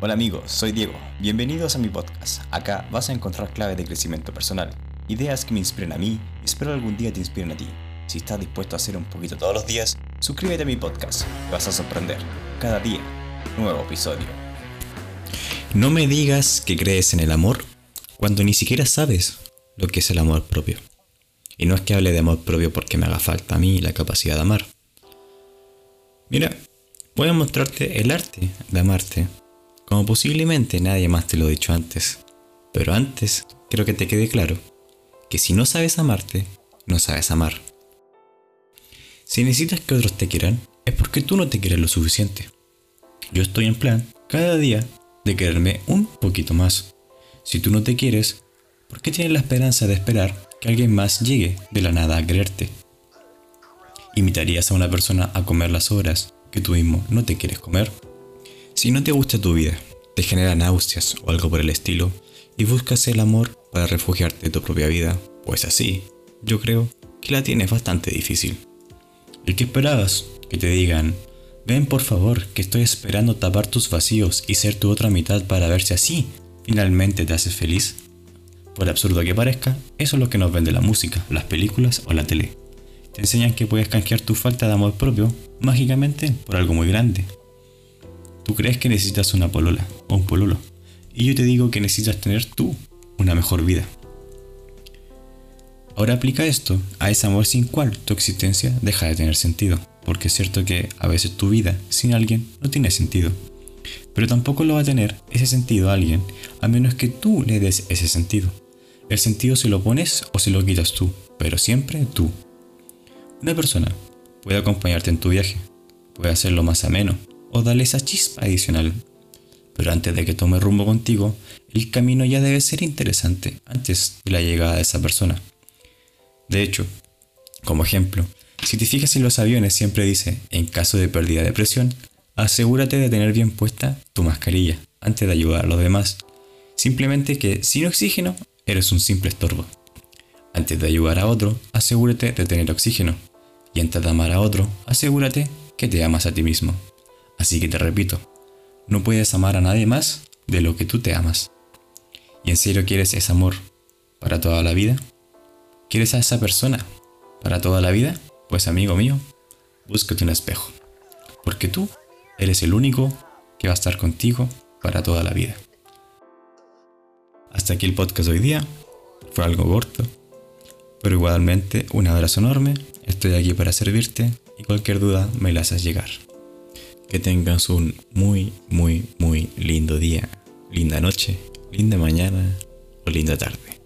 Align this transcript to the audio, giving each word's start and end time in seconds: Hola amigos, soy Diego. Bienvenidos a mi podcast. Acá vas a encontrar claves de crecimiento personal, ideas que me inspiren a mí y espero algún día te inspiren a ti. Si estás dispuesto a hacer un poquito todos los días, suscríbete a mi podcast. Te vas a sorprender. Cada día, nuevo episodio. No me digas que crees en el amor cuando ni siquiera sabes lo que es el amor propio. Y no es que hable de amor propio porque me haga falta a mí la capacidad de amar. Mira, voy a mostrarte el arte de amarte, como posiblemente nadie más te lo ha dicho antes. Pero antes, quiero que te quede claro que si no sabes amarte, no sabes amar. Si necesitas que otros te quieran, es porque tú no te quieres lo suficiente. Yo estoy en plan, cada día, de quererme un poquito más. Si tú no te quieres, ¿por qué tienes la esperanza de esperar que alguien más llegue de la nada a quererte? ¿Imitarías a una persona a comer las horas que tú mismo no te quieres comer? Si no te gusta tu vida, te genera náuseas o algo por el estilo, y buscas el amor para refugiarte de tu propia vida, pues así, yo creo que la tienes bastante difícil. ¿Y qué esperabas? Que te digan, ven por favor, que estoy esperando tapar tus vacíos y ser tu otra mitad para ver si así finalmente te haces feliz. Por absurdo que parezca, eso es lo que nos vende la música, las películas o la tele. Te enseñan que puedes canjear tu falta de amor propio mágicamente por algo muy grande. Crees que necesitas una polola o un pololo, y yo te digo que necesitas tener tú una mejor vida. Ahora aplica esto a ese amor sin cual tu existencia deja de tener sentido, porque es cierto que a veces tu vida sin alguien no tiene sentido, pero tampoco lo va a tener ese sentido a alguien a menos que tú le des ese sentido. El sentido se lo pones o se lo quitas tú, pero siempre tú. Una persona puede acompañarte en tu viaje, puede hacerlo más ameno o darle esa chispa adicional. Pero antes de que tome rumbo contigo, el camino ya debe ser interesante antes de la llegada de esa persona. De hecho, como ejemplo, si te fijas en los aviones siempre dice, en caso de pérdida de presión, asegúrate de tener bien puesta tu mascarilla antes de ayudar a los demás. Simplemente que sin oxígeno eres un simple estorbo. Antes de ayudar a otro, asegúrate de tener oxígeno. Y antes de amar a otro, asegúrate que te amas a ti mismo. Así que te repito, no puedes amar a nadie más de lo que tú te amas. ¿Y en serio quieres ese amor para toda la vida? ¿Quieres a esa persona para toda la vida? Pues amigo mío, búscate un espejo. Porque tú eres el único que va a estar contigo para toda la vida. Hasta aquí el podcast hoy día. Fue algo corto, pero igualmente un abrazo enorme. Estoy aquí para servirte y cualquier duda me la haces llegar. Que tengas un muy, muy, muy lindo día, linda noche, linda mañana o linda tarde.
Hola 0.00 0.14
amigos, 0.14 0.50
soy 0.50 0.72
Diego. 0.72 0.92
Bienvenidos 1.20 1.76
a 1.76 1.78
mi 1.78 1.88
podcast. 1.88 2.42
Acá 2.50 2.86
vas 2.90 3.08
a 3.08 3.12
encontrar 3.12 3.52
claves 3.54 3.76
de 3.76 3.84
crecimiento 3.84 4.34
personal, 4.34 4.70
ideas 5.06 5.44
que 5.44 5.54
me 5.54 5.60
inspiren 5.60 5.92
a 5.92 5.98
mí 5.98 6.20
y 6.42 6.44
espero 6.44 6.72
algún 6.72 6.96
día 6.96 7.12
te 7.12 7.20
inspiren 7.20 7.52
a 7.52 7.56
ti. 7.56 7.68
Si 8.08 8.18
estás 8.18 8.40
dispuesto 8.40 8.74
a 8.74 8.78
hacer 8.78 8.96
un 8.96 9.04
poquito 9.04 9.36
todos 9.36 9.54
los 9.54 9.66
días, 9.66 9.96
suscríbete 10.18 10.64
a 10.64 10.66
mi 10.66 10.76
podcast. 10.76 11.22
Te 11.22 11.52
vas 11.52 11.68
a 11.68 11.72
sorprender. 11.72 12.18
Cada 12.60 12.80
día, 12.80 13.00
nuevo 13.56 13.82
episodio. 13.82 14.26
No 15.74 15.90
me 15.90 16.08
digas 16.08 16.60
que 16.60 16.76
crees 16.76 17.14
en 17.14 17.20
el 17.20 17.30
amor 17.30 17.64
cuando 18.16 18.42
ni 18.42 18.52
siquiera 18.52 18.86
sabes 18.86 19.38
lo 19.76 19.86
que 19.86 20.00
es 20.00 20.10
el 20.10 20.18
amor 20.18 20.42
propio. 20.42 20.76
Y 21.56 21.66
no 21.66 21.76
es 21.76 21.82
que 21.82 21.94
hable 21.94 22.10
de 22.10 22.18
amor 22.18 22.40
propio 22.40 22.72
porque 22.72 22.98
me 22.98 23.06
haga 23.06 23.20
falta 23.20 23.54
a 23.54 23.58
mí 23.58 23.78
la 23.78 23.92
capacidad 23.92 24.34
de 24.34 24.40
amar. 24.40 24.66
Mira, 26.30 26.54
voy 27.14 27.28
a 27.28 27.32
mostrarte 27.32 28.00
el 28.00 28.10
arte 28.10 28.50
de 28.70 28.80
amarte, 28.80 29.28
como 29.86 30.06
posiblemente 30.06 30.80
nadie 30.80 31.08
más 31.08 31.26
te 31.26 31.36
lo 31.36 31.46
ha 31.46 31.50
dicho 31.50 31.72
antes. 31.72 32.20
Pero 32.72 32.92
antes, 32.92 33.44
quiero 33.70 33.84
que 33.84 33.94
te 33.94 34.08
quede 34.08 34.28
claro 34.28 34.58
que 35.30 35.38
si 35.38 35.52
no 35.52 35.66
sabes 35.66 35.98
amarte, 35.98 36.46
no 36.86 36.98
sabes 36.98 37.30
amar. 37.30 37.54
Si 39.24 39.42
necesitas 39.42 39.80
que 39.80 39.94
otros 39.94 40.12
te 40.12 40.28
quieran, 40.28 40.60
es 40.84 40.94
porque 40.94 41.22
tú 41.22 41.36
no 41.36 41.48
te 41.48 41.60
quieres 41.60 41.78
lo 41.78 41.88
suficiente. 41.88 42.50
Yo 43.32 43.42
estoy 43.42 43.66
en 43.66 43.74
plan, 43.74 44.06
cada 44.28 44.56
día, 44.56 44.86
de 45.24 45.36
quererme 45.36 45.80
un 45.86 46.06
poquito 46.06 46.54
más. 46.54 46.94
Si 47.42 47.58
tú 47.58 47.70
no 47.70 47.82
te 47.82 47.96
quieres, 47.96 48.44
¿por 48.88 49.00
qué 49.00 49.10
tienes 49.10 49.32
la 49.32 49.38
esperanza 49.38 49.86
de 49.86 49.94
esperar 49.94 50.48
que 50.60 50.68
alguien 50.68 50.94
más 50.94 51.20
llegue 51.20 51.56
de 51.70 51.82
la 51.82 51.92
nada 51.92 52.16
a 52.16 52.26
quererte? 52.26 52.68
¿Imitarías 54.14 54.70
a 54.70 54.74
una 54.74 54.90
persona 54.90 55.30
a 55.34 55.44
comer 55.44 55.70
las 55.70 55.90
horas 55.90 56.34
que 56.52 56.60
tú 56.60 56.72
mismo 56.72 57.04
no 57.08 57.24
te 57.24 57.36
quieres 57.36 57.58
comer? 57.58 57.90
Si 58.84 58.90
no 58.90 59.02
te 59.02 59.12
gusta 59.12 59.40
tu 59.40 59.54
vida, 59.54 59.80
te 60.14 60.22
genera 60.22 60.54
náuseas 60.54 61.14
o 61.24 61.30
algo 61.30 61.48
por 61.48 61.58
el 61.58 61.70
estilo, 61.70 62.12
y 62.58 62.64
buscas 62.64 63.08
el 63.08 63.18
amor 63.18 63.58
para 63.72 63.86
refugiarte 63.86 64.44
de 64.44 64.50
tu 64.50 64.60
propia 64.60 64.88
vida, 64.88 65.18
pues 65.46 65.64
así, 65.64 66.02
yo 66.42 66.60
creo 66.60 66.86
que 67.22 67.32
la 67.32 67.42
tienes 67.42 67.70
bastante 67.70 68.10
difícil. 68.10 68.58
¿Y 69.46 69.54
qué 69.54 69.64
esperabas? 69.64 70.26
Que 70.50 70.58
te 70.58 70.66
digan, 70.66 71.14
ven 71.66 71.86
por 71.86 72.02
favor, 72.02 72.44
que 72.48 72.60
estoy 72.60 72.82
esperando 72.82 73.36
tapar 73.36 73.66
tus 73.66 73.88
vacíos 73.88 74.44
y 74.48 74.56
ser 74.56 74.74
tu 74.74 74.90
otra 74.90 75.08
mitad 75.08 75.46
para 75.46 75.66
ver 75.68 75.80
si 75.80 75.94
así 75.94 76.26
finalmente 76.66 77.24
te 77.24 77.32
haces 77.32 77.54
feliz. 77.54 77.94
Por 78.74 78.90
absurdo 78.90 79.22
que 79.22 79.34
parezca, 79.34 79.78
eso 79.96 80.16
es 80.16 80.20
lo 80.20 80.28
que 80.28 80.36
nos 80.36 80.52
vende 80.52 80.72
la 80.72 80.82
música, 80.82 81.24
las 81.30 81.44
películas 81.44 82.02
o 82.04 82.12
la 82.12 82.26
tele. 82.26 82.52
Te 83.14 83.22
enseñan 83.22 83.54
que 83.54 83.66
puedes 83.66 83.88
canjear 83.88 84.20
tu 84.20 84.34
falta 84.34 84.66
de 84.66 84.74
amor 84.74 84.92
propio 84.92 85.34
mágicamente 85.58 86.34
por 86.44 86.56
algo 86.56 86.74
muy 86.74 86.86
grande. 86.86 87.24
Crees 88.54 88.78
que 88.78 88.88
necesitas 88.88 89.34
una 89.34 89.50
polola 89.50 89.84
o 90.08 90.14
un 90.14 90.26
pololo, 90.26 90.58
y 91.12 91.24
yo 91.24 91.34
te 91.34 91.42
digo 91.42 91.72
que 91.72 91.80
necesitas 91.80 92.20
tener 92.20 92.44
tú 92.44 92.76
una 93.18 93.34
mejor 93.34 93.64
vida. 93.64 93.84
Ahora 95.96 96.14
aplica 96.14 96.46
esto 96.46 96.80
a 97.00 97.10
ese 97.10 97.26
amor 97.26 97.46
sin 97.46 97.64
cual 97.64 97.96
tu 97.98 98.14
existencia 98.14 98.76
deja 98.80 99.06
de 99.06 99.16
tener 99.16 99.34
sentido, 99.34 99.80
porque 100.04 100.28
es 100.28 100.34
cierto 100.34 100.64
que 100.64 100.88
a 100.98 101.08
veces 101.08 101.36
tu 101.36 101.50
vida 101.50 101.76
sin 101.88 102.14
alguien 102.14 102.46
no 102.60 102.70
tiene 102.70 102.92
sentido, 102.92 103.32
pero 104.14 104.28
tampoco 104.28 104.64
lo 104.64 104.74
va 104.74 104.80
a 104.80 104.84
tener 104.84 105.16
ese 105.32 105.46
sentido 105.46 105.90
a 105.90 105.94
alguien 105.94 106.22
a 106.60 106.68
menos 106.68 106.94
que 106.94 107.08
tú 107.08 107.42
le 107.44 107.58
des 107.58 107.86
ese 107.88 108.06
sentido. 108.06 108.52
El 109.08 109.18
sentido 109.18 109.56
se 109.56 109.68
lo 109.68 109.82
pones 109.82 110.24
o 110.32 110.38
se 110.38 110.50
lo 110.50 110.64
quitas 110.64 110.92
tú, 110.92 111.12
pero 111.38 111.58
siempre 111.58 112.06
tú. 112.06 112.30
Una 113.42 113.54
persona 113.54 113.92
puede 114.42 114.58
acompañarte 114.58 115.10
en 115.10 115.18
tu 115.18 115.30
viaje, 115.30 115.56
puede 116.14 116.30
hacerlo 116.30 116.62
más 116.62 116.84
ameno 116.84 117.18
o 117.54 117.62
darle 117.62 117.84
esa 117.84 118.00
chispa 118.00 118.42
adicional. 118.42 118.92
Pero 119.76 119.92
antes 119.92 120.14
de 120.14 120.24
que 120.24 120.34
tome 120.34 120.60
rumbo 120.60 120.84
contigo, 120.84 121.36
el 121.72 121.90
camino 121.90 122.24
ya 122.24 122.40
debe 122.40 122.60
ser 122.60 122.82
interesante 122.82 123.60
antes 123.64 124.18
de 124.24 124.32
la 124.32 124.42
llegada 124.42 124.74
de 124.74 124.82
esa 124.82 125.00
persona. 125.00 125.40
De 126.48 126.62
hecho, 126.62 126.84
como 127.64 127.84
ejemplo, 127.84 128.26
si 128.62 128.76
te 128.76 128.86
fijas 128.86 129.14
en 129.16 129.22
los 129.22 129.38
aviones 129.38 129.72
siempre 129.72 130.04
dice, 130.04 130.38
en 130.50 130.66
caso 130.66 130.98
de 130.98 131.08
pérdida 131.08 131.42
de 131.42 131.52
presión, 131.52 131.94
asegúrate 132.34 132.96
de 132.96 133.08
tener 133.08 133.32
bien 133.32 133.52
puesta 133.52 133.98
tu 134.12 134.24
mascarilla 134.24 134.78
antes 135.00 135.26
de 135.26 135.32
ayudar 135.32 135.64
a 135.64 135.68
los 135.68 135.78
demás. 135.78 136.18
Simplemente 136.76 137.38
que 137.38 137.62
sin 137.62 137.86
oxígeno 137.86 138.36
eres 138.66 138.90
un 138.90 139.00
simple 139.00 139.28
estorbo. 139.28 139.64
Antes 140.54 140.78
de 140.80 140.86
ayudar 140.88 141.20
a 141.20 141.26
otro, 141.26 141.58
asegúrate 141.72 142.32
de 142.32 142.46
tener 142.46 142.70
oxígeno. 142.70 143.14
Y 143.74 143.80
antes 143.80 144.02
de 144.02 144.08
amar 144.08 144.32
a 144.32 144.40
otro, 144.40 144.68
asegúrate 144.86 145.48
que 145.76 145.88
te 145.88 146.02
amas 146.02 146.26
a 146.26 146.32
ti 146.32 146.42
mismo. 146.42 146.74
Así 147.38 147.60
que 147.60 147.68
te 147.68 147.78
repito, 147.78 148.20
no 148.86 149.02
puedes 149.02 149.34
amar 149.34 149.56
a 149.56 149.60
nadie 149.60 149.86
más 149.86 150.22
de 150.46 150.60
lo 150.60 150.76
que 150.76 150.84
tú 150.84 151.00
te 151.00 151.14
amas. 151.14 151.50
¿Y 152.44 152.50
en 152.50 152.56
serio 152.56 152.84
quieres 152.86 153.14
ese 153.14 153.32
amor 153.32 153.54
para 154.18 154.40
toda 154.40 154.62
la 154.62 154.74
vida? 154.74 154.96
¿Quieres 155.88 156.14
a 156.14 156.18
esa 156.18 156.38
persona 156.40 156.84
para 157.42 157.60
toda 157.60 157.80
la 157.80 157.90
vida? 157.90 158.18
Pues 158.48 158.68
amigo 158.68 158.94
mío, 158.96 159.18
búscate 159.86 160.24
un 160.24 160.30
espejo. 160.30 160.72
Porque 161.42 161.68
tú 161.68 161.88
eres 162.38 162.62
el 162.62 162.74
único 162.74 163.12
que 163.58 163.68
va 163.68 163.72
a 163.72 163.74
estar 163.74 163.96
contigo 163.96 164.48
para 164.82 165.02
toda 165.02 165.22
la 165.22 165.30
vida. 165.30 165.56
Hasta 167.50 167.74
aquí 167.74 167.86
el 167.86 167.94
podcast 167.94 168.28
hoy 168.28 168.40
día. 168.40 168.66
Fue 169.32 169.44
algo 169.44 169.64
corto, 169.64 170.04
pero 171.02 171.14
igualmente 171.14 171.86
un 171.92 172.06
abrazo 172.06 172.40
enorme. 172.40 172.74
Estoy 173.04 173.34
aquí 173.34 173.54
para 173.54 173.72
servirte 173.72 174.30
y 174.58 174.64
cualquier 174.64 175.00
duda 175.00 175.28
me 175.38 175.52
la 175.52 175.62
haces 175.62 175.82
llegar. 175.82 176.10
Que 177.08 177.18
tengas 177.18 177.68
un 177.68 177.94
muy, 178.12 178.52
muy, 178.68 179.04
muy 179.18 179.48
lindo 179.56 179.98
día, 179.98 180.28
linda 180.72 181.00
noche, 181.00 181.38
linda 181.70 181.96
mañana 181.96 182.56
o 183.06 183.10
linda 183.10 183.36
tarde. 183.36 183.83